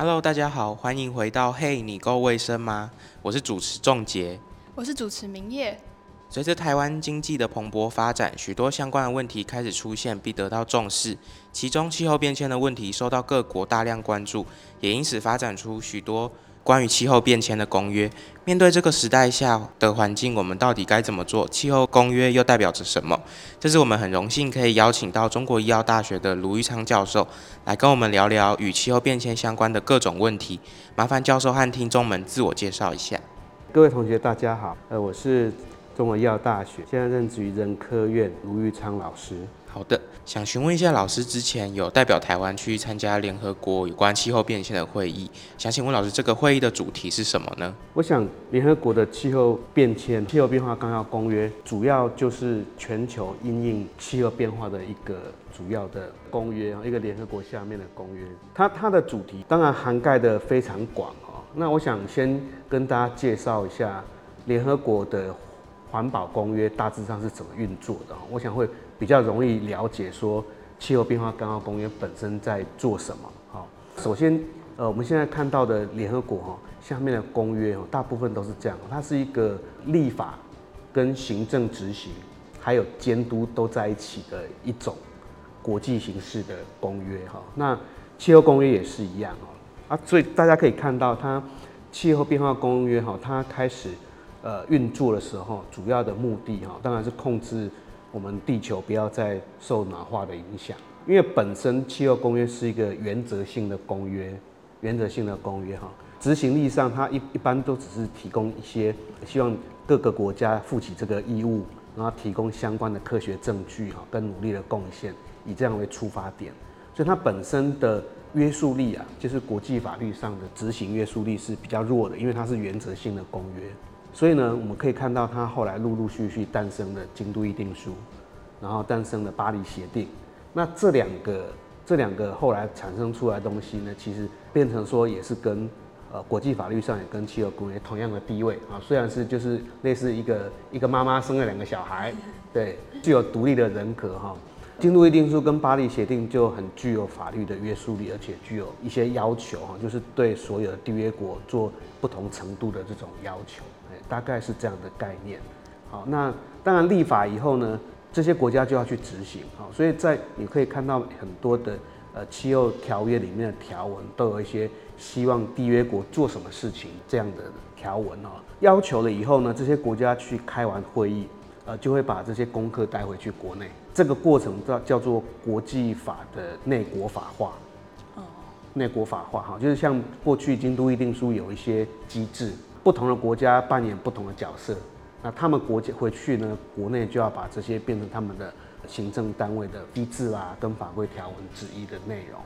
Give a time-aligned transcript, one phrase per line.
[0.00, 2.90] Hello，大家好，欢迎回到嘿，你够卫生吗？
[3.20, 4.40] 我是主持仲杰，
[4.74, 5.78] 我是主持明烨。
[6.30, 11.18] 随着台湾经济的蓬勃发展，许多相关的问题开始出现并得到重视，
[11.52, 14.46] 其中气候变迁的问题受到各国大量关注，
[14.80, 16.32] 也因此发展出许多。
[16.70, 18.08] 关于气候变迁的公约，
[18.44, 21.48] 面对这个时代下的环境，我们到底该怎么做？
[21.48, 23.20] 气候公约又代表着什么？
[23.58, 27.26] 这是我们很荣幸可以邀请到中国医药大学的卢玉昌教授
[27.64, 30.60] 来跟我们聊聊与气候变迁相关的各种问题。
[30.94, 33.18] 麻烦教授和听众们自我介绍一下。
[33.72, 35.52] 各位同学，大家好，呃，我是
[35.96, 39.34] 中国医药大学，现在任职于人科院，卢玉昌老师。
[39.72, 47.72] 好的，想询问一下老师，之前有代表台湾去参加联合国有关气候变迁的会议，想请问老师，这个会议的主题是什么呢？
[47.94, 58.24] 我想，联合国的气候变迁、气候变化纲要公约，主要就是全球因应气候变化的一个主要的公约，一个联合国下面的公约。
[58.52, 61.38] 它它的主题当然涵盖的非常广哦。
[61.54, 64.02] 那我想先跟大家介绍一下
[64.46, 65.32] 联合国的
[65.92, 68.16] 环保公约大致上是怎么运作的。
[68.28, 68.68] 我想会。
[69.00, 70.44] 比较容易了解说
[70.78, 73.22] 气候变化纲要公约本身在做什么。
[73.50, 74.38] 好，首先，
[74.76, 80.38] 呃，我们现在看到的联合国哈下面的公约哦，大部分都是这样，它是一个立法
[80.92, 82.12] 跟行政执行
[82.60, 84.94] 还有监督都在一起的一种
[85.62, 87.40] 国际形式的公约哈。
[87.54, 87.78] 那
[88.18, 89.48] 气候公约也是一样哦
[89.88, 91.42] 啊，所以大家可以看到它
[91.90, 93.88] 气候变化公约哈，它开始
[94.42, 97.70] 呃运作的时候，主要的目的哈，当然是控制。
[98.12, 104.34] 我们地球不要再受暖化的影响，因为本身气候公约是一个原则性的公约，
[104.80, 108.94] 原则性的公约哈，执行力上它一一般都只是提供一些，
[109.24, 111.62] 希望各个国家负起这个义务，
[111.96, 115.14] 然后提供相关的科学证据哈，跟努力的贡献，
[115.46, 116.52] 以这样为出发点，
[116.94, 118.02] 所以它本身的
[118.34, 123.62] 约束力啊，就是国际法律上的执行约束力是比较弱的，因为它是原则性的公约。
[124.12, 127.90] 所以呢，我们可以看到，它后来陆陆续续诞生了《京都议定书》，
[128.60, 130.04] 然后诞生了《巴黎协定》。
[130.52, 131.46] 那这两个，
[131.86, 135.70] 这两个后来产生出来的东西呢，其实变成说也是跟
[136.12, 138.82] 呃国际法律上也跟气候公约同样的地位啊。
[138.82, 142.12] 虽然是就是类似一个一个妈妈生了两个小孩，
[142.52, 144.36] 对，具有独立的人格哈。
[144.80, 153.62] 京都议定书跟巴黎协定就很具有法律的约束力，而且具有一些要求哈，就是对所有的缔约国做不同程度的这种要求，
[154.10, 155.40] 大概是这样的概念。
[155.90, 156.30] 好，那
[156.62, 157.80] 当然立法以后呢，
[158.12, 159.42] 这些国家就要去执行。
[159.56, 161.78] 好，所以在你可以看到很多的
[162.12, 167.44] 呃气候条约里面的条文，都有一些希望缔约国做什么事情这样的
[167.74, 168.28] 条文哦。
[168.58, 171.26] 要求了以后呢，这些国家去开完会议。
[171.66, 177.52] 呃，就会把这些功课带回去国内，这个过程叫叫做国际法的内国法化。
[178.16, 178.22] 哦，
[178.72, 182.50] 内国法化哈，就是像过去京都议定书有一些机制，
[182.82, 184.76] 不同的国家扮演不同的角色，
[185.22, 188.52] 那他们国家回去呢，国内就要把这些变成他们的
[188.86, 192.40] 行政单位的机制啦，跟法规条文之一的内容。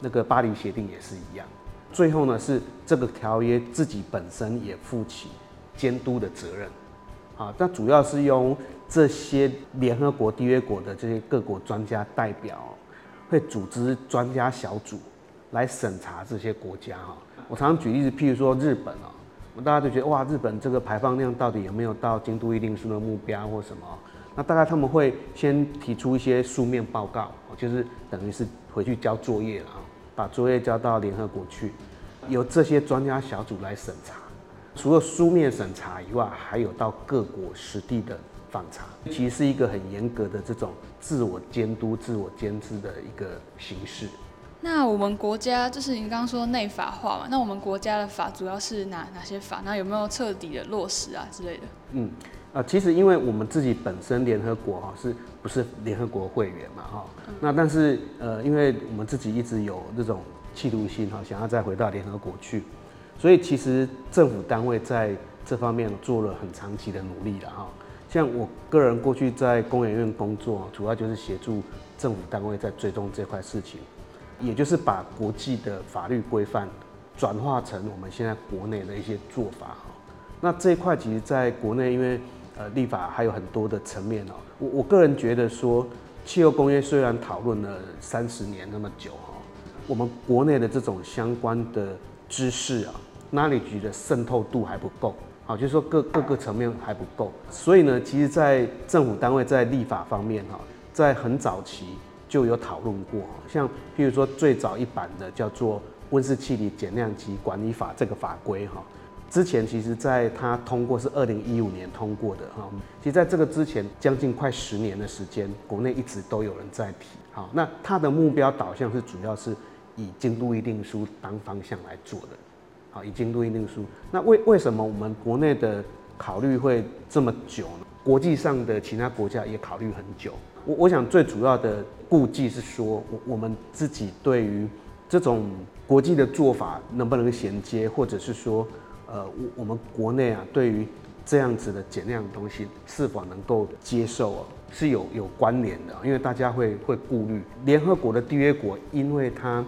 [0.00, 1.46] 那个巴黎协定也是一样。
[1.92, 5.28] 最后呢，是这个条约自己本身也负起
[5.76, 6.68] 监督的责任。
[7.36, 8.56] 啊，那主要是用
[8.88, 12.62] 这些联合国缔约国的这些各国专家代表，
[13.30, 14.98] 会组织专家小组
[15.52, 17.16] 来审查这些国家哈。
[17.48, 19.10] 我常常举例子，譬如说日本啊，
[19.60, 23.86] 大家就觉得哇，日本这个排放量到底有没有到京都议定书的目标或什么？
[24.34, 29.84] 那大概他们会先提出一些书面报告，就是等于是回去交作业了啊，
[30.16, 31.72] 把作业交到联合国去，
[32.28, 34.14] 由这些专家小组来审查。
[34.74, 38.18] 除了书面审查以外，还有到各国实地的
[38.48, 44.06] 访查，其实是一个很严格的这种自我监督、自我监制的一个形式。
[44.64, 47.26] 那我们国家就是您刚刚说内法化嘛？
[47.28, 49.60] 那我们国家的法主要是哪哪些法？
[49.64, 51.62] 那有没有彻底的落实啊之类的？
[51.90, 52.08] 嗯，
[52.54, 57.04] 啊，其实因为我们自己本身联合国哈是不是联合国会员嘛哈？
[57.26, 60.20] 嗯、那但是呃，因为我们自己一直有这种
[60.54, 62.62] 企图心哈，想要再回到联合国去。
[63.18, 65.14] 所以其实政府单位在
[65.44, 67.66] 这方面做了很长期的努力了哈。
[68.08, 71.62] 像我个人过去在工研院工作，主要就是协助
[71.98, 73.80] 政府单位在追踪这块事情，
[74.42, 76.68] 也就是把国际的法律规范
[77.16, 79.86] 转化成我们现在国内的一些做法哈。
[80.40, 82.20] 那这一块其实在国内，因为
[82.58, 84.34] 呃立法还有很多的层面哦。
[84.58, 85.86] 我我个人觉得说，
[86.26, 89.34] 气候公约虽然讨论了三十年那么久哈，
[89.86, 91.96] 我们国内的这种相关的。
[92.28, 92.94] 知识啊
[93.30, 95.14] ，knowledge 的渗透度还不够，
[95.44, 100.58] 好，就是说各各个层面还不够，所以呢，其实，在政府单位在立法方面哈，
[100.94, 101.88] 在很早期
[102.32, 108.82] 就有讨论过，像譬如说最早一版的叫做温室气体减量及管理法这个法规哈。
[109.28, 112.70] 之前其实，在它通过是二零一五年通过的哈。
[113.00, 117.08] 其实在这个之前，将近快十年的时间，国内一直都有人在提。
[117.32, 119.54] 好，那它的目标导向是主要是
[119.96, 122.28] 以京都议定书当方向来做的。
[122.92, 125.84] 好，以京都议定书，那为为什么我们国内的
[126.16, 127.86] 考虑会这么久呢？
[128.04, 130.32] 国际上的其他国家也考虑很久。
[130.64, 134.68] 我我想最主要的顾忌是说，我我们自己对于
[135.08, 135.50] 这种
[135.86, 138.66] 国际的做法能不能衔接，或者是说。
[139.04, 140.86] 呃，我我们国内啊，对于
[141.26, 149.62] 这样子的减量的东西是否能够接受啊，是有有关联的，因为大家会会顾虑联合国的缔约国，因为它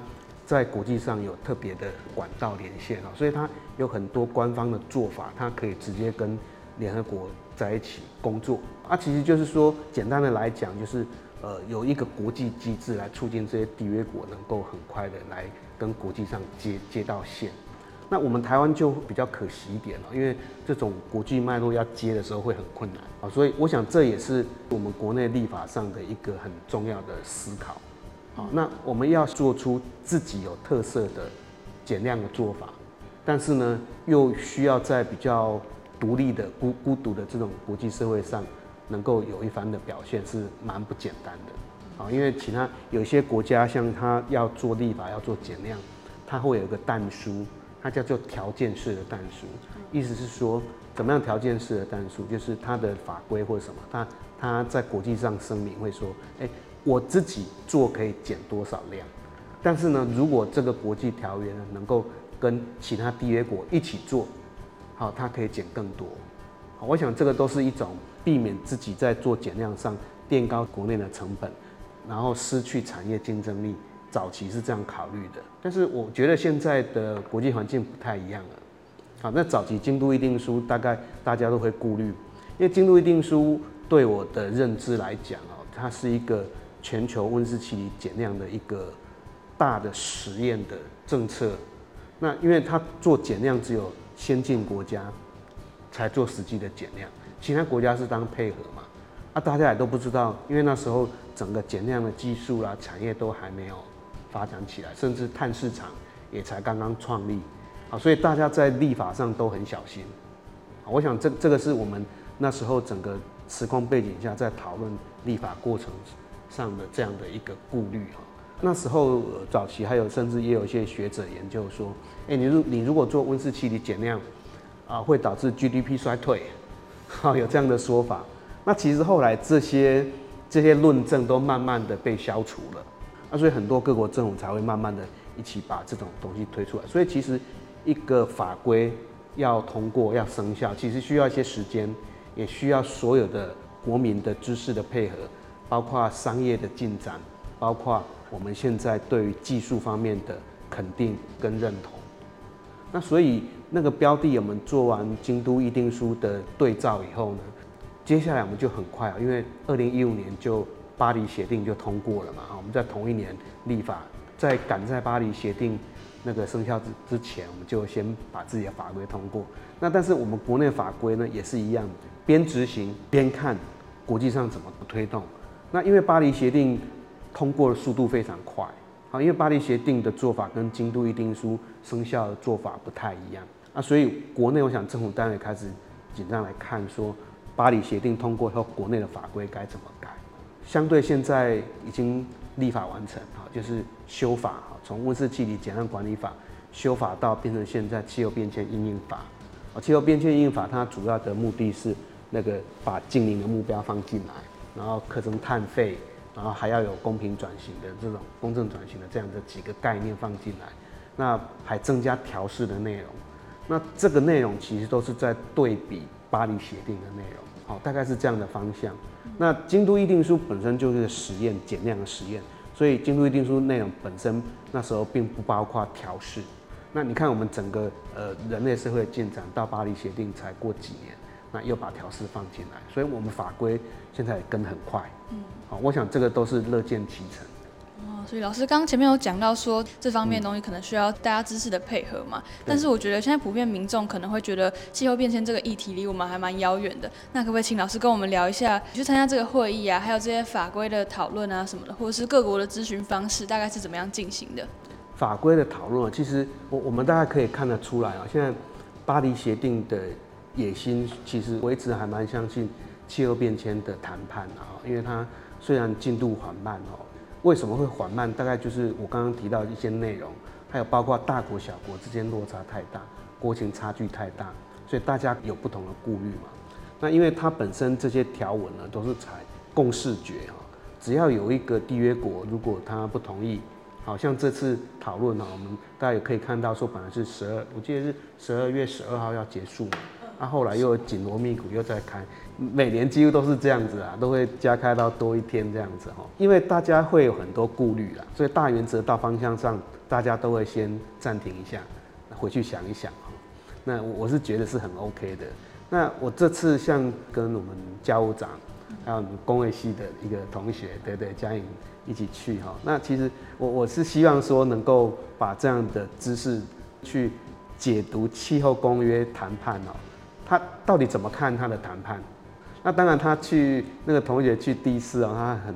[0.47, 3.47] 在国际上有特别的管道连线啊，所以它
[3.77, 6.39] 有很多官方的做法，它可以直接跟
[6.79, 8.59] 联合国在一起工作
[8.89, 8.97] 啊。
[8.97, 11.07] 其实就是说，简单的来讲，就是
[11.43, 15.45] 呃，有一个国际机制来促进这些缔约国能够很快的来
[15.79, 17.51] 跟国际上接接到线。
[18.11, 20.37] 那我们台湾就比较可惜一点了，因为
[20.67, 27.81] 这种国际脉络要接的时候会很困难啊，所以我想这也是我们国内立法上的一个很重要的思考。
[28.37, 31.31] 好，那我们要做出自己有特色的
[31.85, 32.69] 减量的做法，
[33.25, 35.61] 但是呢，又需要在比较
[35.99, 38.45] 独立的孤孤独的这种国际社会上，
[38.89, 42.05] 能够有一番的表现，是蛮不简单的。
[42.05, 45.79] 啊，因为其他有些国家像他要做立法要做减量，
[46.27, 47.45] 他会有一个但书。
[47.83, 49.47] 它叫做条件式的但书，
[49.93, 50.63] 意思是说，
[50.95, 54.09] 怎么样条件式的但书，就是它的法规或者什么，它
[54.41, 56.09] 它在国际上声明会说，
[56.41, 56.49] 哎，
[56.83, 59.07] 我自己做可以减多少量，
[59.63, 62.07] 但是呢，如果这个国际条约呢能够
[62.41, 64.27] 跟其他缔约国一起做，
[64.95, 66.07] 好，它可以减更多。
[66.81, 69.97] 我想这个都是一种避免自己在做减量上
[70.29, 71.51] 垫高国内的成本，
[72.09, 73.75] 然后失去产业竞争力。
[74.11, 78.51] 早期是这样考虑的，但是我觉得现在的国际环境不太一样了。
[79.21, 86.45] 好，那早期京都议定书大概大家都会顾虑，因为京都议定书对我的认知来讲哦，它是一个
[86.81, 88.93] 全球温室气体减量的一个
[89.59, 91.51] 大的实验的政策。
[92.21, 95.05] 那因为它做减量只有先进国家
[95.91, 97.09] 才做实际的减量，
[97.41, 98.83] 其他国家是当配合嘛。
[99.35, 103.77] 啊，大家也都不知道，因为那时候整个减量的技术啦、产业都还没有。
[104.31, 105.91] 发展起来，甚至碳市场
[106.33, 107.39] 也才刚刚创立，
[107.89, 110.03] 啊，所以大家在立法上都很小心，
[110.85, 112.05] 我想这这个是我们
[112.37, 113.17] 那时候整个
[113.49, 114.91] 时空背景下在讨论
[115.25, 115.87] 立法过程
[116.51, 118.24] 上的这样的一个顾虑哈。
[118.65, 119.21] 那时候
[119.51, 121.93] 早期还有甚至也有一些学者研究说，
[122.27, 124.19] 哎，你如你如果做温室气体减量，
[124.89, 126.45] 啊，会导致 GDP 衰退，
[127.07, 128.25] 好，有这样的说法。
[128.65, 130.07] 那其实后来这些
[130.49, 132.83] 这些论证都慢慢的被消除了。
[133.31, 135.03] 那所以很多各国政府才会慢慢的
[135.37, 136.87] 一起把这种东西推出来。
[136.87, 137.39] 所以其实
[137.85, 138.91] 一个法规
[139.37, 141.95] 要通过要生效，其实需要一些时间，
[142.35, 145.17] 也需要所有的国民的知识的配合，
[145.69, 147.21] 包括商业的进展，
[147.59, 148.03] 包括
[148.35, 150.37] 我们现在对于技术方面的
[150.69, 151.93] 肯定跟认同。
[152.91, 157.39] 那所以那个标的我们做完京都议定书的对照以后呢，
[158.05, 160.67] 接下来我们就很快啊，因为二零一五年就。
[160.97, 162.43] 巴黎协定就通过了嘛？
[162.57, 164.03] 我们在同一年立法，
[164.39, 165.77] 在赶在巴黎协定
[166.23, 169.45] 那个生效之之前，我们就先把自己的法规通过。
[169.81, 171.85] 那但是我们国内法规呢也是一样，
[172.25, 173.57] 边执行边看
[174.07, 175.21] 国际上怎么推动。
[175.73, 176.81] 那因为巴黎协定
[177.35, 178.65] 通过的速度非常快，
[179.11, 183.45] 好，因为巴黎协定的做法跟京都议定书生效的做法不太一样。
[183.75, 185.69] 啊，所以国内我想政府单位开始
[186.15, 187.13] 紧张来看，说
[187.57, 190.09] 巴黎协定通过后，国内的法规该怎么改。
[190.65, 192.25] 相对现在已经
[192.57, 196.33] 立法完成，哈，就是修法，哈，从温室气体减量管理法
[196.73, 199.19] 修法到变成现在气候变迁应应法，
[199.75, 201.95] 啊，气候变迁因应法它主要的目的是
[202.31, 204.35] 那个把净零的目标放进来，
[204.77, 205.99] 然后课征碳费，
[206.35, 210.67] 然后还要有公平转型的这种公正转型的这样的几个概念放进来，
[211.17, 213.07] 那还增加调试的内容，
[213.69, 218.95] 那这个内容其实都是在对比巴黎协定的内容，好，大概是这样的方向。
[219.39, 222.43] 那京都议定书本身就是实验减量的实验，
[222.75, 226.43] 所以京都议定书内容本身那时候并不包括调试。
[226.93, 231.17] 那你看我们整个呃人类社会的进展到巴黎协定才过几年，
[231.55, 233.81] 那又把调试放进来，所以我们法规
[234.13, 235.01] 现在也跟得很快。
[235.31, 235.39] 嗯，
[235.71, 237.47] 好，我想这个都是乐见其成。
[238.27, 247.11] 所以老师刚刚前面有讲到说，这方面的东西可能需要大家知识的配合嘛，但是我觉得现在普遍民众可能会觉得气候变迁这个议题离我们还蛮遥远的。
[247.33, 254.67] 那可不可以请老师跟我们聊一下，你去参加这个会议啊，还有这些法规的讨论啊什么的，或者是各国的咨询方式大概是怎么样进行的？
[255.17, 258.51] 法规的讨论，其实我我们大概可以看得出来啊，现在
[259.05, 259.99] 巴黎协定的
[260.57, 262.69] 野心，其实我一直还蛮相信
[263.09, 265.27] 气候变迁的谈判啊，因为它
[265.61, 267.05] 虽然进度缓慢哦，
[267.43, 268.33] 为什么会缓慢？
[268.33, 270.31] 大概就是我刚刚提到的一些内容，
[270.71, 273.01] 还有包括大国小国之间落差太大，
[273.41, 274.53] 国情差距太大，
[274.87, 276.49] 所以大家有不同的顾虑嘛。
[277.01, 279.33] 那因为它本身这些条文呢，都是采
[279.75, 280.55] 共识决啊，
[281.01, 283.61] 只要有一个缔约国如果他不同意。
[284.07, 289.93] 好像这次讨论呢，我们大家也可以看到，说本来是十二，我记得是十二月十二号要结束嘛，
[290.39, 292.25] 啊、后来又紧锣密鼓又在开，
[292.57, 301.81] 每年几乎都是这样子啊，都会加开到多一天这样子哈，因为大家会有很多顾虑啦，所以大原则大方向上，大家都会先暂停一下，
[302.31, 303.31] 回去想一想哈。
[303.85, 305.47] 那我是觉得是很 OK 的。
[305.91, 307.69] 那我这次像跟我们
[308.03, 308.49] 教务长，
[309.05, 311.63] 还有我们工卫系的一个同学，对对，嘉颖。
[312.07, 316.61] 一起去哈，那其实我我是希望说能够把这样的知识
[317.03, 317.31] 去
[317.79, 319.97] 解读气候公约谈判哦，
[320.47, 322.21] 他到底怎么看他的谈判？
[322.83, 325.75] 那当然他去那个同学去第一次哦，他很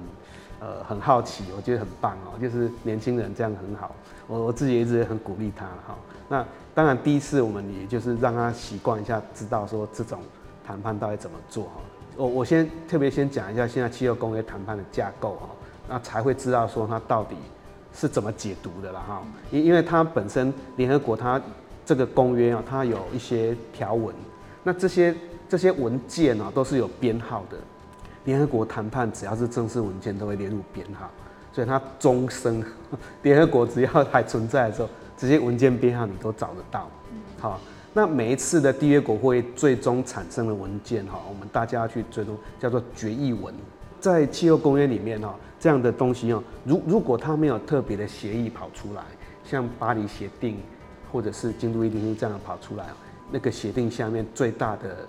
[0.60, 3.94] 呃很好奇，我觉得很棒哦，就是年轻人这样很好，
[4.26, 5.96] 我我自己一直也很鼓励他哈。
[6.28, 6.44] 那
[6.74, 10.20] 当然第一次我们也就是让他习惯一下，知道说这种
[10.66, 11.80] 谈判到底怎么做哈。
[12.16, 15.48] 我我先特别先讲一下现在气候公约谈判的架构哈。
[15.90, 17.34] 那才会知道说他到底
[17.94, 21.40] 是怎么解读的了哈，因因为它本身联合国它
[21.86, 24.14] 这个公约啊，它有一些条文，
[24.68, 25.14] 那这些
[25.48, 27.56] 这些文件啊都是有编号的，
[28.26, 31.10] 联合国谈判只要是正式文件都会列入编号，
[31.54, 32.62] 所以它终生
[33.24, 36.86] 联合国只要还存在的时候，这些文件编号你都找得到。
[37.40, 37.58] 好，
[37.94, 43.54] 那每一次的缔约国会最终产生的文件哈，我们大家要去追踪叫做决议文。
[43.98, 49.02] 在气候公约里面哈，这样的东西哦，如如果它没有特别的协议跑出来，
[49.46, 50.58] 像巴黎协定
[51.10, 52.84] 或者是京都议定书这样跑出来，
[53.30, 55.06] 那个协定下面最大的、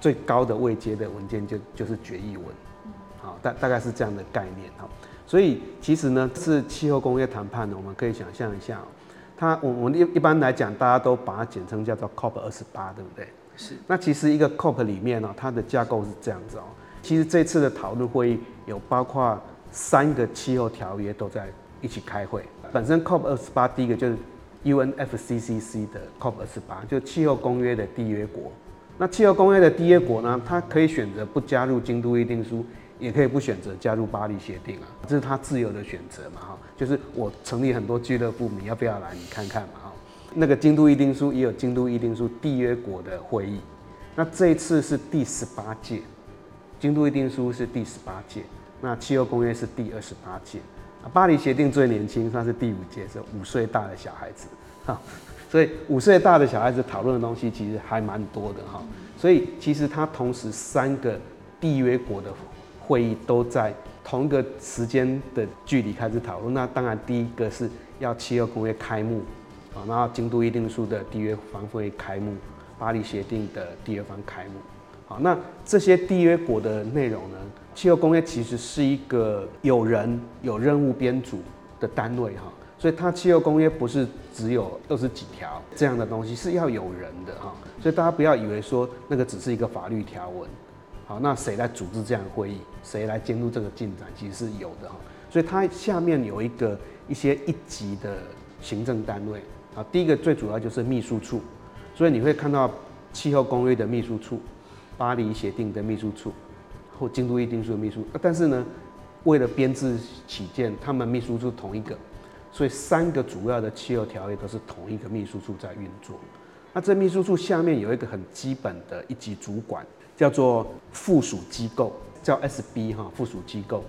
[0.00, 2.46] 最高的位阶的文件就就是决议文，
[3.20, 4.88] 好，大大概是这样的概念哈。
[5.26, 8.80] 所以其实呢，是气候工业谈判呢，我们可以想象一下，
[9.36, 13.28] 它我我们一一般来讲，大家都把它简称叫做 COP 二十八，对不对？
[13.56, 13.74] 是。
[13.86, 16.62] 那其实一个 COP 里面呢，它的架构是这样子哦。
[17.02, 19.38] 其实这次的讨论会议有包括
[19.70, 21.48] 三个气候条约都在
[21.80, 22.42] 一起开会。
[22.72, 24.16] 本身 COP 二十八第一个就是
[24.72, 28.52] UNFCCC 的 COP 二十八，就气候公约的缔约国。
[28.98, 32.64] 那气候公约的缔约国呢，它可以选择不加入京都议定书，
[32.98, 36.58] 也可以不选择加入巴黎协定啊，这是它自由的选择嘛哈。
[36.76, 39.14] 就是我成立很多俱乐部，你要不要来？
[39.14, 39.92] 你看看嘛哈。
[40.34, 43.60] 那个京都议定书也有京都议定书缔约国的会议。
[44.16, 46.02] 那这一次是第十八届。
[46.80, 48.42] 京都议定书是第十八届，
[48.80, 50.58] 那气候公约是第二十八届，
[51.12, 54.48] 巴黎协定最年轻，它是第五届，是五岁大的小孩子，
[54.84, 55.00] 哈，
[55.50, 58.82] 所以五岁大的小孩子讨论的东西其实还蛮多的哈，
[59.16, 61.18] 所以其实它同时三个
[61.60, 62.32] 缔约国的
[62.80, 63.72] 会议都在
[64.04, 69.20] 同一个时间的距离开始讨论，那当然第一个是要气候公约开幕，
[69.74, 72.34] 啊，然后京都议定书的缔约方会开幕，
[72.78, 74.52] 巴黎协定的缔约方开幕。
[75.06, 77.38] 好，那这些缔约国的内容呢？
[77.78, 81.38] 气候公约其实是一个有人有任务编组
[81.78, 84.04] 的单位哈，所以它气候公约不是
[84.34, 87.54] 只有二十几条这样的东西，是要有人的哈。
[87.80, 90.50] 所以大家不要以为说那个只是一个法律条文。
[91.06, 92.58] 好，那谁来组织这样的会议？
[92.82, 94.08] 谁来监督这个进展？
[94.18, 94.96] 其实是有的哈。
[95.30, 98.18] 所以它下面有一个一些一级的
[98.60, 99.40] 行政单位
[99.76, 101.40] 啊，第一个最主要就是秘书处，
[101.94, 102.68] 所以你会看到
[103.12, 104.40] 气候公约的秘书处。
[104.96, 106.32] 巴黎协定的秘书处
[106.98, 108.66] 或京都议定书的秘书，但是呢，
[109.24, 111.96] 为了编制起见，他们秘书处同一个，
[112.50, 116.18] 所以三个主要的气候条约都是同一个秘书处在运作。
[116.72, 119.86] 那这秘书处下面有一个很基本的一级主管，
[120.16, 123.84] 叫做附属机构，叫 SB 哈，附属机构。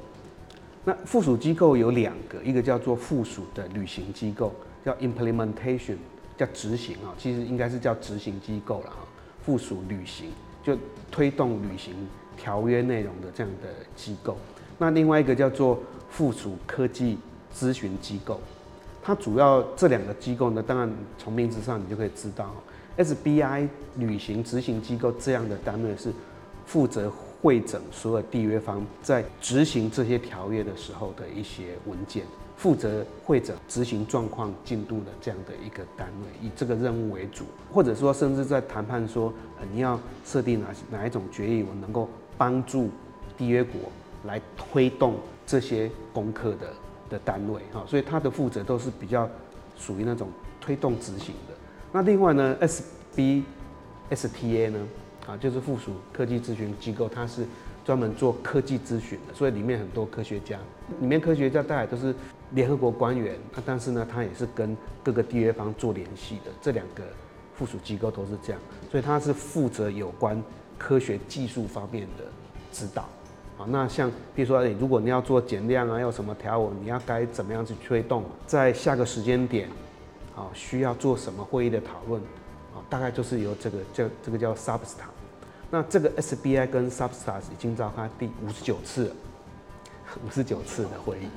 [0.86, 4.54] 那附属机构有两个，一个叫做附属的履行机构，
[4.86, 5.98] 叫 implementation，
[6.38, 8.98] 叫执行啊，其实应该是叫执行机构了哈，
[9.42, 10.30] 附属履行。
[10.62, 10.78] 就
[11.10, 11.96] 推动履行
[12.40, 14.38] 条约内容的这样的机构，
[14.78, 15.78] 那另外一个叫做
[16.10, 17.18] 附属科技
[17.54, 18.40] 咨询机构，
[19.04, 22.56] 它主要这两个机构呢，当然从名字上你就可以知道
[22.98, 23.68] ，SBI
[23.98, 26.14] 履行执行机构这样的单位是
[26.66, 32.24] 负责会诊所有缔约方在执行这些条约的时候的一些文件。
[32.56, 39.32] 负责会诊执行状况进度的这样的一个单位，以这个任务为主，或者说甚至在谈判说，
[39.62, 42.90] 呃，你要设定哪哪一种决议我能够帮助
[43.38, 43.82] 缔约国
[44.24, 45.16] 来推动
[45.46, 46.74] 这些功课的
[47.10, 49.30] 的单位哈，所以他的负责都是比较
[49.78, 50.30] 属于那种
[50.62, 51.54] 推动执行的。
[51.92, 53.44] 那另外呢，SB
[54.10, 54.88] STA 呢，
[55.28, 57.46] 啊，就是附属科技咨询机构，它是
[57.84, 60.58] 专门做科技咨询的，所以里面很多科学家，
[61.02, 62.16] 里面科学家大概都是
[62.52, 66.52] 联合国官员，但是呢，它也是跟各个缔约方做联系的。
[66.62, 67.04] 这两个
[67.56, 70.42] 附属机构都是这样，所以它是负责有关
[70.80, 72.24] 科学技术方面的
[72.72, 73.04] 指导。
[73.60, 79.68] 啊，那像比如说，如果你要做减量啊，要什么条文，你要该怎么样去推动，在下个时间点，
[80.34, 82.22] 啊，需要做什么会议的讨论，
[82.74, 85.12] 啊，大概就是由这个叫这个叫 Substat。
[85.70, 89.14] 那这个 SBI 跟 Substat 已经召开第五十九次，
[90.26, 91.28] 五十九次的会议，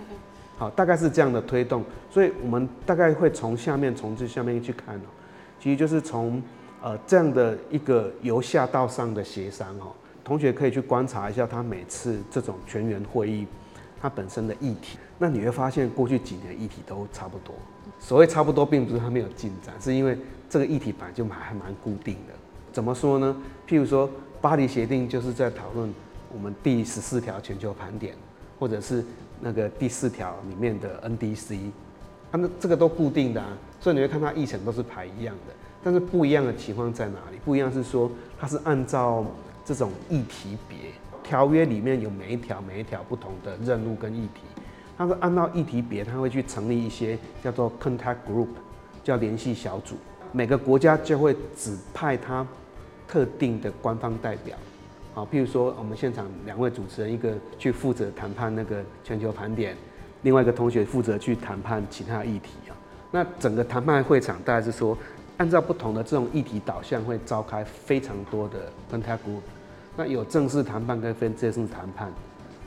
[0.57, 1.85] 好，大概是这样的推动。
[2.09, 5.01] 所以我们大概会从下面从这下面去看，
[5.61, 6.41] 其实就是从
[6.83, 9.93] 呃这样的一个由下到上的协商哦。
[10.25, 13.47] 同学可以去观察一下他每次这种全员会议，
[14.01, 17.55] 它本身的议题，那你会发现过去几年议题都差不多。
[17.99, 20.17] 所谓差不多，并不是它没有进展，是因为
[20.49, 22.35] 这个议题本来就还还蛮固定的。
[22.73, 23.37] 怎么说呢？
[23.69, 24.09] 譬如说
[24.41, 25.93] 巴黎协定就是在讨论
[26.33, 28.15] 我们第十四条全球盘点，
[28.59, 29.05] 或者是
[29.41, 31.59] 那个第四条里面的 NDC，
[32.33, 35.55] 它那这个都固定的啊，所以你会看它议程都是排一样的。
[35.85, 37.39] 但是不一样的情况在哪里？
[37.45, 38.11] 不一样是说
[38.41, 39.25] 它是按照。
[39.65, 40.77] 这种议题别
[41.23, 44.41] 条约里面有每一条每一条不同的任务跟议题，
[44.99, 48.49] 它是按照议题别，它会去成立一些叫做 contact group，
[49.05, 49.95] 叫联系小组。
[50.33, 52.45] 每个国家就会指派他
[53.07, 54.57] 特定的官方代表，
[55.15, 59.77] 好，譬如说我们现场两位主持人，一个去负责谈判那个全球盘点，
[60.23, 62.77] 另外一个同学负责去谈判其他议题啊。
[63.11, 64.97] 那整个谈判会场大概是说，
[65.37, 69.41] 按照不同的这种议题导向，会召开非常多的 contact group。
[69.97, 72.11] 那有正式谈判跟非正式谈判，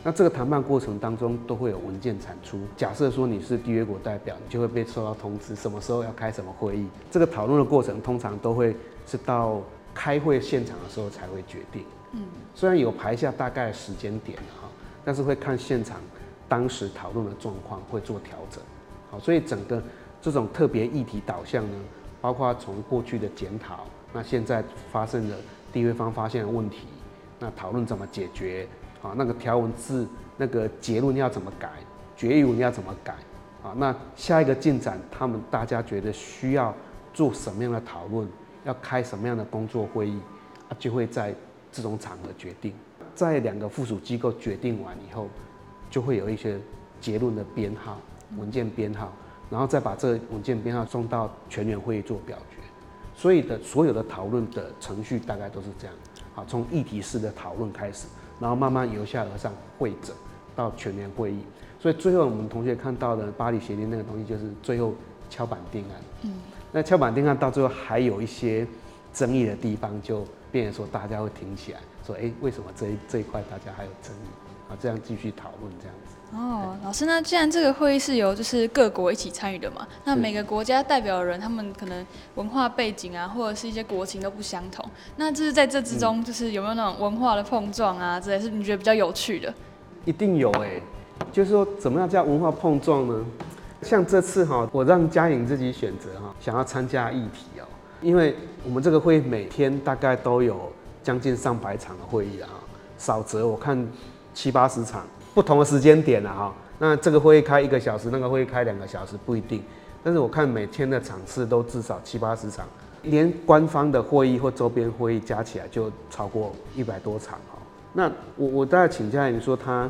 [0.03, 2.59] 那这个谈判过程当中都会有文件产出。
[2.77, 6.88] 假设说你是缔约国代表，你就会被收到通知，什么时候要开什么会议。
[7.10, 8.75] 这个讨论的过程通常都会
[9.08, 9.60] 是到
[9.95, 11.84] 开会现场的时候才会决定。
[12.12, 12.21] 嗯，
[12.53, 14.69] 虽然有排下大概时间点哈，
[15.03, 15.97] 但是会看现场
[16.47, 18.62] 当时讨论的状况会做调整。
[19.10, 19.81] 好，所以整个
[20.21, 21.77] 这种特别议题导向呢，
[22.21, 25.36] 包括从过去的检讨，那现在发生的
[25.73, 26.88] 缔约方发现的问题。
[27.39, 28.67] 那讨论怎么解决
[29.01, 29.13] 啊？
[29.15, 31.69] 那个条文字，那个结论要怎么改？
[32.15, 33.13] 决议文要怎么改？
[33.62, 36.73] 啊，那下一个进展，他们大家觉得需要
[37.13, 38.27] 做什么样的讨论？
[38.63, 40.19] 要开什么样的工作会议？
[40.69, 41.36] 啊，就会在
[41.71, 42.73] 这种场合决定。
[43.13, 45.27] 在两个附属机构决定完以后，
[45.95, 46.60] 就会有一些
[46.99, 47.97] 结论的编号、
[48.38, 49.13] 文件编号，
[49.49, 52.58] 然后再把这个文件编号送到全员会议做表决。
[53.15, 55.95] 所以的所有的讨论的程序大概都是这样。
[56.34, 58.08] 好，从议题式的讨论开始，
[58.41, 60.13] 然后慢慢由下而上会诊
[60.53, 61.39] 到全员会议，
[61.79, 64.93] 所以最后我们同学看到的巴黎协定那个东西，就是最后
[65.29, 65.91] 敲板定案。
[66.23, 66.34] 嗯，
[66.73, 68.67] 那敲板定案到最后还有一些
[69.13, 74.27] 争议的地方，就变成说大家会挺起来，说，哎、欸，为什么这一这一块大家还有争议？
[74.69, 76.15] 啊，这样继续讨论这样子。
[76.36, 84.84] 哦，老师，那既然这个会议是由就是各国一起参与的嘛，那每个国家代表的人，他们可能文化背景啊，或者是一些国情都不相同，
[85.17, 89.54] 那就是在这之中，就是有没有那种文化的碰撞啊，之类是你觉得比较有趣的？
[90.04, 90.84] 一定有哎、欸，
[91.32, 93.25] 就是说怎么样叫文化碰撞呢？
[93.84, 97.63] 像这次哈，我让嘉颖自己选择哈，想要参加议题哦，
[98.01, 100.71] 因为我们这个会每天大概都有
[101.04, 102.49] 将近上百场的会议啊，
[102.97, 103.88] 少则我看
[104.36, 105.04] 七八十场。
[105.34, 109.62] 不同的时间点了哈，那这个会议开一个小时，那个会议开两个小时不一定，
[110.02, 112.65] 但是我看每天的场次都至少七八十场，
[113.04, 117.60] 连官方的会议或周边会议加起来就超过一百多场哈。
[117.91, 119.89] 那我我大概请教你说，他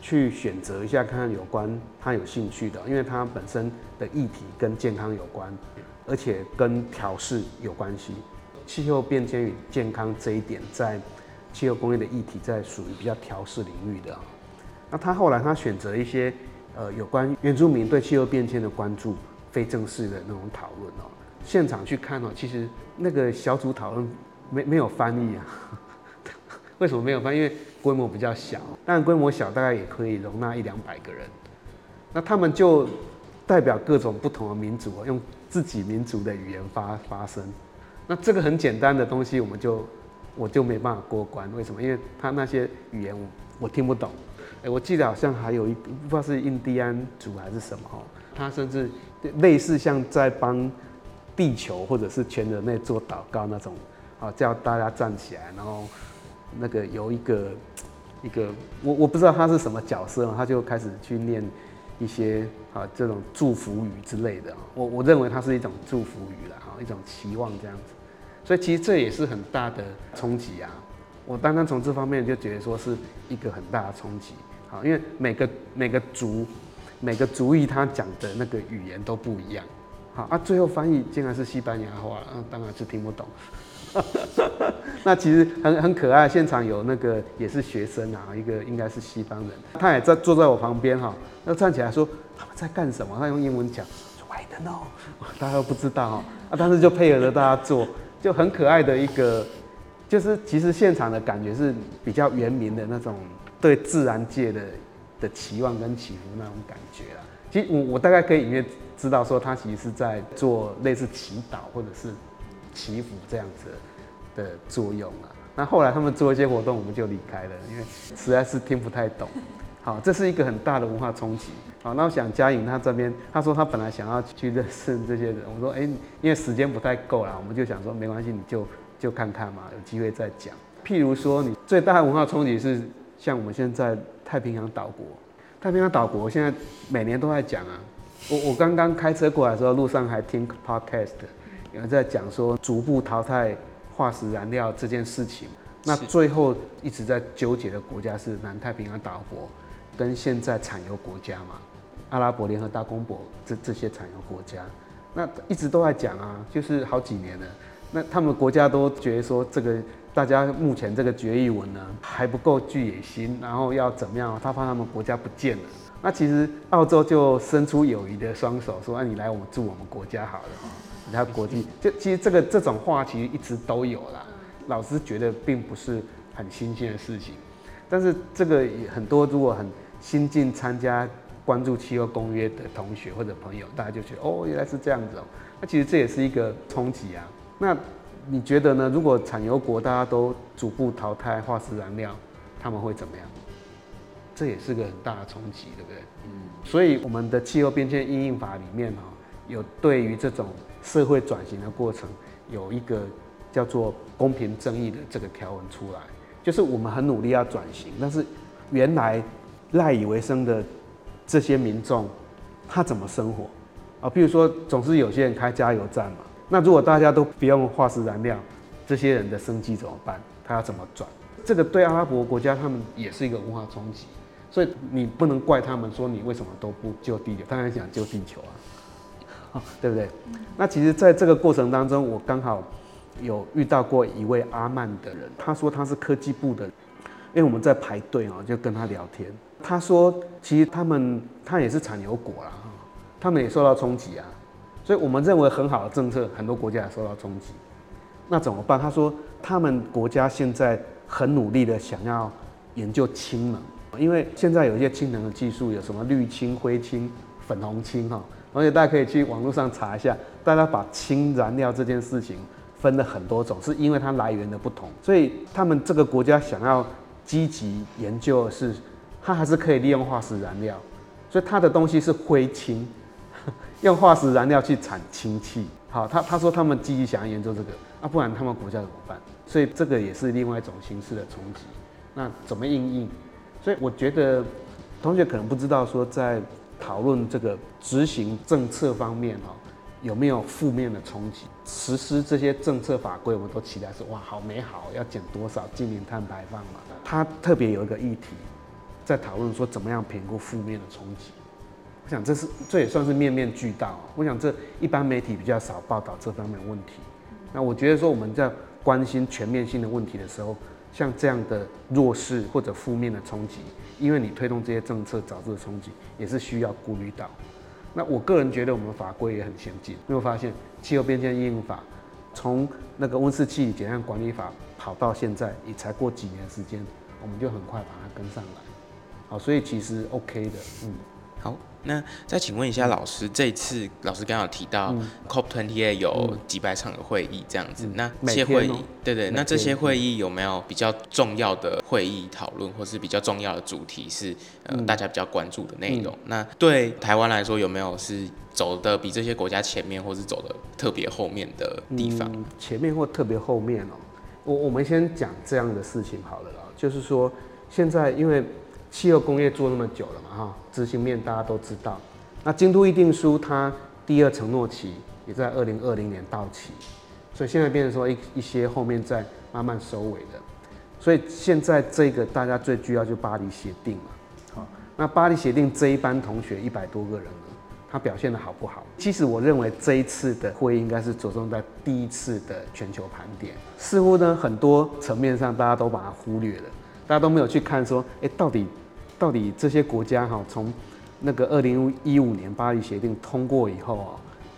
[0.00, 1.68] 去选择一下看看有关
[2.00, 3.68] 他有兴趣的，因为他本身
[3.98, 5.52] 的议题跟健康有关，
[6.06, 8.14] 而且跟调试有关系，
[8.68, 11.00] 气候变迁与健康这一点在
[11.52, 14.16] 气候工业的议题在属于比较调试领域的。
[14.90, 16.32] 那他后来他选择一些
[16.76, 19.16] 呃有关原住民对气候变迁的关注，
[19.50, 21.10] 非正式的那种讨论哦，
[21.44, 24.08] 现场去看哦，其实那个小组讨论
[24.50, 25.46] 没没有翻译啊？
[26.78, 27.34] 为什么没有翻？
[27.34, 31.26] 因为规模比较小，但规模小大概也可以容纳一两百个人。
[32.12, 32.86] 那他们就
[33.46, 37.42] 代表各种不同的民族，用自己民族的语言发发声。
[38.06, 39.86] 那这个很简单的东西，我们就
[40.36, 41.50] 我就没办法过关。
[41.54, 41.82] 为什么？
[41.82, 43.26] 因为他那些语言我
[43.60, 44.10] 我听不懂。
[44.62, 47.98] 哎，我记得好像还有一不知道是印第安族还是什么哈，
[48.34, 48.90] 他甚至
[49.38, 50.70] 类似像在帮
[51.36, 53.74] 地球或者是全人类做祷告那种，
[54.18, 55.84] 啊，叫大家站起来，然后
[56.58, 57.50] 那个有一个
[58.22, 58.48] 一个
[58.82, 61.44] 我我不知道他是什么角色，他就开始去念
[61.98, 67.92] 一些啊这种祝福语之类的，我我认为它是一种祝福语了哈，一种期望这样子，
[68.46, 69.82] 所以其实这也是很大的
[70.14, 70.70] 冲击啊。
[71.26, 72.96] 我单单从这方面就觉得说是
[73.28, 74.34] 一个很大的冲击，
[74.68, 76.46] 好，因为每个每个族
[77.00, 79.64] 每个族裔他讲的那个语言都不一样，
[80.14, 83.26] 好啊，最后翻译竟然是西班牙话，嗯，当然是听不懂。
[85.02, 91.12] 那其实很很可爱，现场有那个也是学生啊，一个应该是西方人，他也在坐在我旁边哈，
[91.44, 93.16] 那站起来说他们在干什么？
[93.18, 93.84] 他用英文讲
[94.28, 94.82] ，I don't know，
[95.40, 97.88] 大家都不知道哈啊，但是就配合着大家做，
[98.20, 99.46] 就很可爱的一个。
[100.08, 101.74] 就是其实现场的感觉是
[102.04, 103.16] 比较原民的那种
[103.60, 104.60] 对自然界的
[105.20, 107.20] 的期望跟祈福那种感觉啦。
[107.50, 108.64] 其实我我大概可以隐约
[108.96, 112.14] 知道说他其实是在做类似祈祷或者是
[112.72, 113.70] 祈福这样子
[114.40, 115.26] 的作用啊。
[115.56, 119.28] 那后来他们做一些活动，我们就离开了，因为实在是听不太懂。
[119.86, 121.46] 好，这是一个很大的文化冲击。
[121.82, 125.82] 好，那我想嘉颖他这边他说他本来想要去认识这些人，我说哎，
[126.20, 128.66] 因为时间不太够了，我们就想说没关系，你就。
[128.98, 130.54] 就看看嘛，有机会再讲。
[130.82, 132.80] 譬如说，你最大的文化冲击是
[133.18, 133.94] 像我们现在
[134.24, 135.06] 太平洋岛国，
[135.60, 136.50] 太平洋岛国现在
[136.88, 137.78] 每年都在讲啊。
[138.30, 141.10] 我我刚刚开车过来的时候，路上还听 podcast，
[141.74, 143.54] 有人在讲说逐步淘汰
[143.94, 145.46] 化石燃料这件事情。
[145.84, 149.46] 那最后一直在纠结的国家是南太平洋岛国
[149.96, 151.56] 跟现在产油国家嘛，
[152.10, 154.62] 阿拉伯联合大公国这这些产油国家，
[155.14, 157.46] 那一直都在讲啊，就是好几年了。
[157.92, 159.76] 那他们国家都觉得说，这个
[160.12, 164.38] 大家目前这个决议文呢还不够具野心，然后要怎么样？
[164.42, 165.62] 他怕他们国家不见了。
[166.02, 170.48] 那其实澳洲就伸出友谊的双手，说：“啊，你来我们住我们国家好了。”
[171.08, 174.26] 你看国际就其实这个这种话其实一直都有啦。
[174.66, 176.02] 老师觉得并不是
[176.34, 177.34] 很新鲜的事情，
[177.88, 179.70] 但是这个也很多如果很
[180.06, 181.08] 新进参加
[181.44, 185.24] 关注气候公约的同学或者朋友，大家就觉得哦，原来是这样子哦。
[185.60, 187.28] 那其实这也是一个冲击啊。
[187.58, 187.76] 那
[188.28, 188.88] 你觉得呢？
[188.88, 192.14] 如果产油国大家都逐步淘汰化石燃料，
[192.60, 193.26] 他们会怎么样？
[194.32, 195.98] 这也是个很大的冲击，对不对？
[196.26, 196.30] 嗯。
[196.62, 199.02] 所以我们的气候变迁应应法里面哈，
[199.48, 200.46] 有对于这种
[200.84, 202.08] 社会转型的过程，
[202.48, 203.02] 有一个
[203.50, 205.98] 叫做公平正义的这个条文出来，
[206.44, 208.24] 就是我们很努力要转型，但是
[208.70, 209.20] 原来
[209.76, 210.62] 赖以为生的
[211.26, 212.08] 这些民众，
[212.68, 213.44] 他怎么生活
[214.00, 214.10] 啊？
[214.10, 216.18] 比如说，总是有些人开加油站嘛。
[216.48, 218.36] 那如果大家都不用化石燃料，
[218.86, 220.20] 这些人的生计怎么办？
[220.44, 221.08] 他要怎么转？
[221.44, 224.06] 这个对阿拉伯国家他们也是一个文化冲击，
[224.50, 228.40] 所以你不能怪他们说你为什么都不救地球，当然想救地球
[229.52, 230.08] 啊， 对不对？
[230.56, 232.62] 那其实在这个过程当中，我刚好
[233.22, 236.72] 有遇到过一位阿曼的人，他说他是科技部的，因
[237.36, 239.32] 为我们在排队啊，就跟他聊天，
[239.62, 242.52] 他说其实他们他也是产油国啦，
[243.20, 244.24] 他们也受到冲击啊。
[244.84, 247.46] 所以我们认为很好的政策，很多国家也受到冲击，
[248.28, 248.78] 那怎么办？
[248.78, 252.30] 他说他们国家现在很努力的想要
[252.76, 253.60] 研究氢能，
[253.98, 262.36] 因为现在有一些氢能的技术，有什么绿氢、灰氢、粉红氢哈，而且大家可以去网络上查一下，大家把氢燃料这件事情
[262.78, 266.86] 分了很多种，是因为它来源的不同，所以他们这个国家想要
[267.24, 268.72] 积极研究的是，
[269.26, 270.80] 它还是可以利用化石燃料，
[271.28, 272.86] 所以它的东西是灰氢。
[273.82, 279.16] 用化石燃料去产氢气，好，他他说他们积极想要研究这个，啊，不然他们国家怎么办？
[279.46, 281.60] 所以这个也是另外一种形式的冲击。
[282.14, 283.08] 那怎么应应？
[283.62, 284.44] 所以我觉得
[285.02, 286.40] 同学可能不知道说，在
[286.80, 289.54] 讨论这个执行政策方面哈，
[290.02, 291.46] 有没有负面的冲击？
[291.64, 296.80] 实施这些政策法规，我们都期待说哇，好美好，要减多少净零碳排放嘛？
[297.04, 298.28] 他特别有一个议题，
[299.06, 301.30] 在讨论说怎么样评估负面的冲击。
[302.04, 303.98] 我想这是这也算是面面俱到。
[304.16, 306.94] 我想这一般媒体比较少报道这方面的问题。
[307.52, 308.50] 那我觉得说我们在
[308.82, 310.56] 关心全面性的问题的时候，
[310.92, 313.58] 像这样的弱势或者负面的冲击，
[314.00, 317.30] 因为你推动这些政策导致的冲击，也是需要顾虑到。
[317.94, 319.96] 那我个人觉得我们法规也很先进。
[320.06, 321.80] 没有发现气候变迁应用法
[322.34, 326.84] 从那个温室气体减量管理法跑到现在也才过几年时间，
[327.22, 328.75] 我们就很快把它跟上来。
[329.28, 330.94] 好，所以其实 OK 的，嗯。
[331.38, 334.92] 好，那再请问一下老师，这一次老师刚好提到
[335.28, 344.34] COP28 有几百场的会议这样子，嗯、那这些会议，喔、对，对对，那这些会议有没有比较重要的会议讨论，或是比较重要的主题是
[344.64, 346.12] 呃大家比较关注的内容？
[346.14, 352.28] 嗯、那对台湾来说，有没有是走的比这些国家前面，或是走的特别后面的地方？
[352.32, 353.94] 嗯、前面或特别后面哦、
[354.46, 357.30] 喔，我我们先讲这样的事情好了啦，就是说
[357.70, 358.42] 现在因为。
[358.90, 362.00] 气候工业做那么久了嘛，哈，执行面大家都知道。
[362.44, 363.72] 那京都议定书它
[364.06, 364.94] 第二承诺期
[365.26, 366.70] 也在二零二零年到期，
[367.34, 370.38] 所以现在变成说一一些后面在慢慢收尾的。
[370.98, 374.02] 所以现在这个大家最需要就巴黎协定嘛，
[374.54, 377.54] 好，那巴黎协定这一班同学一百多个人呢，
[377.90, 378.82] 他表现的好不好？
[378.96, 386.64] 其实我认为这一次的会议应该是着重在第一次的全球盘点，似乎呢很多层面上大家都把它忽略了，
[387.06, 388.66] 大家都没有去看说，哎，到底
[389.18, 390.72] 到底这些国家哈，从
[391.20, 394.10] 那个二零一五年巴黎协定通过以后啊，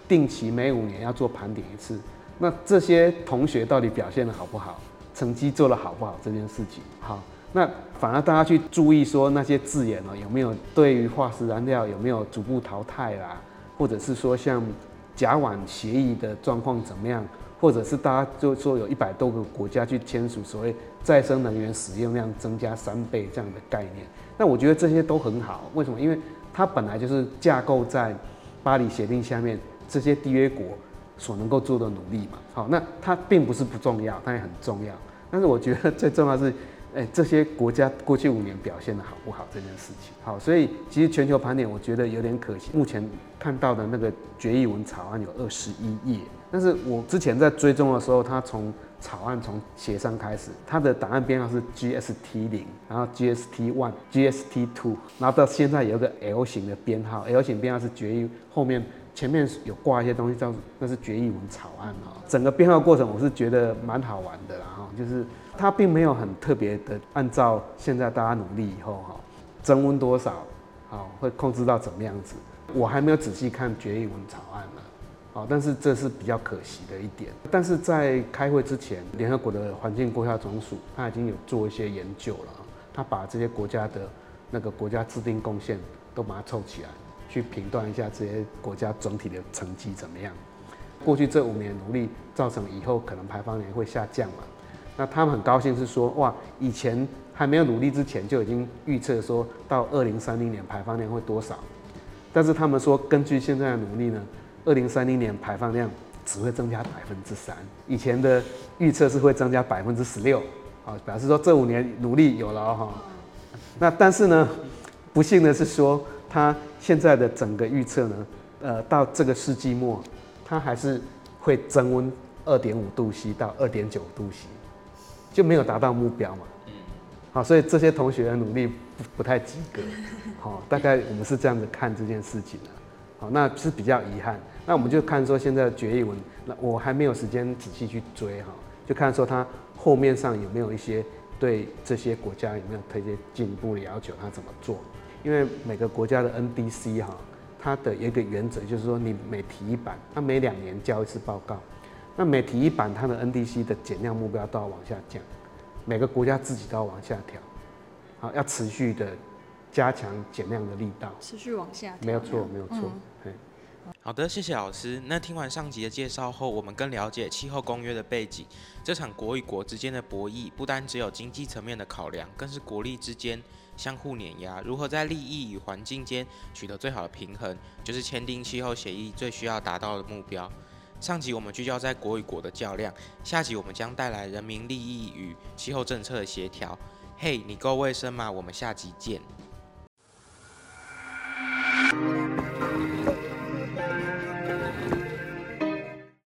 [0.08, 1.98] 定期每五年要做盘点一次，
[2.38, 4.80] 那这些同学到底表现得好不好？
[5.14, 7.20] 成绩做得好不好这件事情，好，
[7.52, 13.36] 那反而大家去注意说那些字眼哦，有没有对于化石燃料有没有逐步淘汰啦，
[13.76, 14.62] 或者是说像
[15.16, 17.26] 甲烷协议的状况怎么样，
[17.60, 26.00] 或者是大家就说有一百多个国家去签署所谓再生能源使用量增加三倍这样的概念，那我觉得这些都很好，为什么？
[26.00, 26.18] 因为
[26.52, 28.14] 它本来就是架构在
[28.62, 30.66] 巴黎协定下面这些缔约国
[31.16, 34.94] 所能够做的努力嘛，好，那它并不是不重要，它也很重要。
[35.30, 36.52] 但是我觉得最重要是，
[36.94, 40.12] 哎，这些国家过去五年表现得好不好这件事情。
[40.22, 42.70] 好，所以其实全球盘点我觉得有点可惜。
[42.72, 43.06] 目前
[43.38, 58.84] 看到的那个决议文草案有二十一页，但是我之前在追踪的时候，它从草案从协商开始，它的档案编号是 GST 零，然后 GST one、GST two，然后到现在有个 L 型的编号，L 型编号是决议后面。
[59.14, 62.14] 前面有挂一些东西，叫那是决议文草案啊。
[62.28, 69.16] 整个编号过程我是觉得蛮好玩的啦哈，就是它并没有很特别的按照现在大家努力以后哈，
[69.60, 70.34] 增温多少，
[70.88, 72.36] 好会控制到怎么样子。
[72.72, 74.82] 我还没有仔细看决议文草案呢，
[75.38, 77.30] 好，但是这是比较可惜的一点。
[77.48, 82.52] 但是在开会之前，联合国的环境规划总署他已经有做一些研究了，
[82.92, 84.00] 他把这些国家的
[84.50, 85.78] 那个国家制定贡献
[86.12, 86.88] 都把它凑起来。
[87.30, 90.32] 去评断一下这些国家总体的成绩怎么样？
[91.04, 94.42] 过去这五年努力造成以后可能排放量会下降嘛？
[94.96, 101.56] 那他们很高兴是说，哇，以前还没有努力之前就已经预测说到二零三零年排放量会多少，
[102.32, 104.20] 但是他们说根据现在的努力呢，
[104.68, 105.90] 二零三零年排放量
[106.26, 108.42] 只会增加百分之三，以前的
[108.76, 110.40] 预测是会增加百分之十六，
[110.84, 112.92] 啊，表示说这五年努力有了哈。
[113.78, 114.48] 那但是呢，
[115.12, 116.04] 不幸的是说。
[116.30, 118.26] 它现在的整个预测呢，
[118.60, 120.04] 呃，到这个世纪末，
[120.44, 121.00] 它还是
[121.40, 122.12] 会增温
[122.44, 124.46] 二点五度 C 到二点九度 C，
[125.32, 126.42] 就没有达到目标嘛。
[127.32, 129.80] 好，所以这些同学的努力不不太及格。
[130.38, 132.68] 好，大概我们是这样子看这件事情的。
[133.18, 134.38] 好，那是比较遗憾。
[134.68, 138.48] 那我们就看说现在的决议文，那我还没有时间仔细去追哈，
[138.86, 141.02] 就看说它后面上有没有一些
[141.40, 144.76] 对这些国家有没有推荐进一步的要求，它怎么做。
[145.24, 147.16] 因为每个国家的 NDC 哈，
[147.58, 151.58] 它的一个原则就是说，你每提一版，它每两年交一次报告，
[152.14, 155.22] 那每提一版，它的 NDC 的减量目标都要往下降，
[155.86, 157.40] 每个国家自己都要往下调，
[158.20, 159.12] 好，要持续的
[159.72, 162.92] 加强减量的力道，持续往下调，没有错，没有错，
[163.24, 163.32] 嗯
[164.00, 165.02] 好的谢谢老师。
[165.06, 168.46] 那听完上集的介绍后我们更了解气候公约的背景
[168.82, 173.42] 这场国与国之间的博弈不单只有经济层面的考量更是国力之间
[173.76, 180.50] 相互碾压如何在利益与环境间取得最好的平衡就是签订气候协议最需要达到的目标。
[181.00, 186.76] 上集我们聚焦在国与国的较量下集我们将带来人民利益与气候政策的协调
[187.18, 188.30] 嘿你够卫生吗？
[188.30, 189.20] 我们下集见。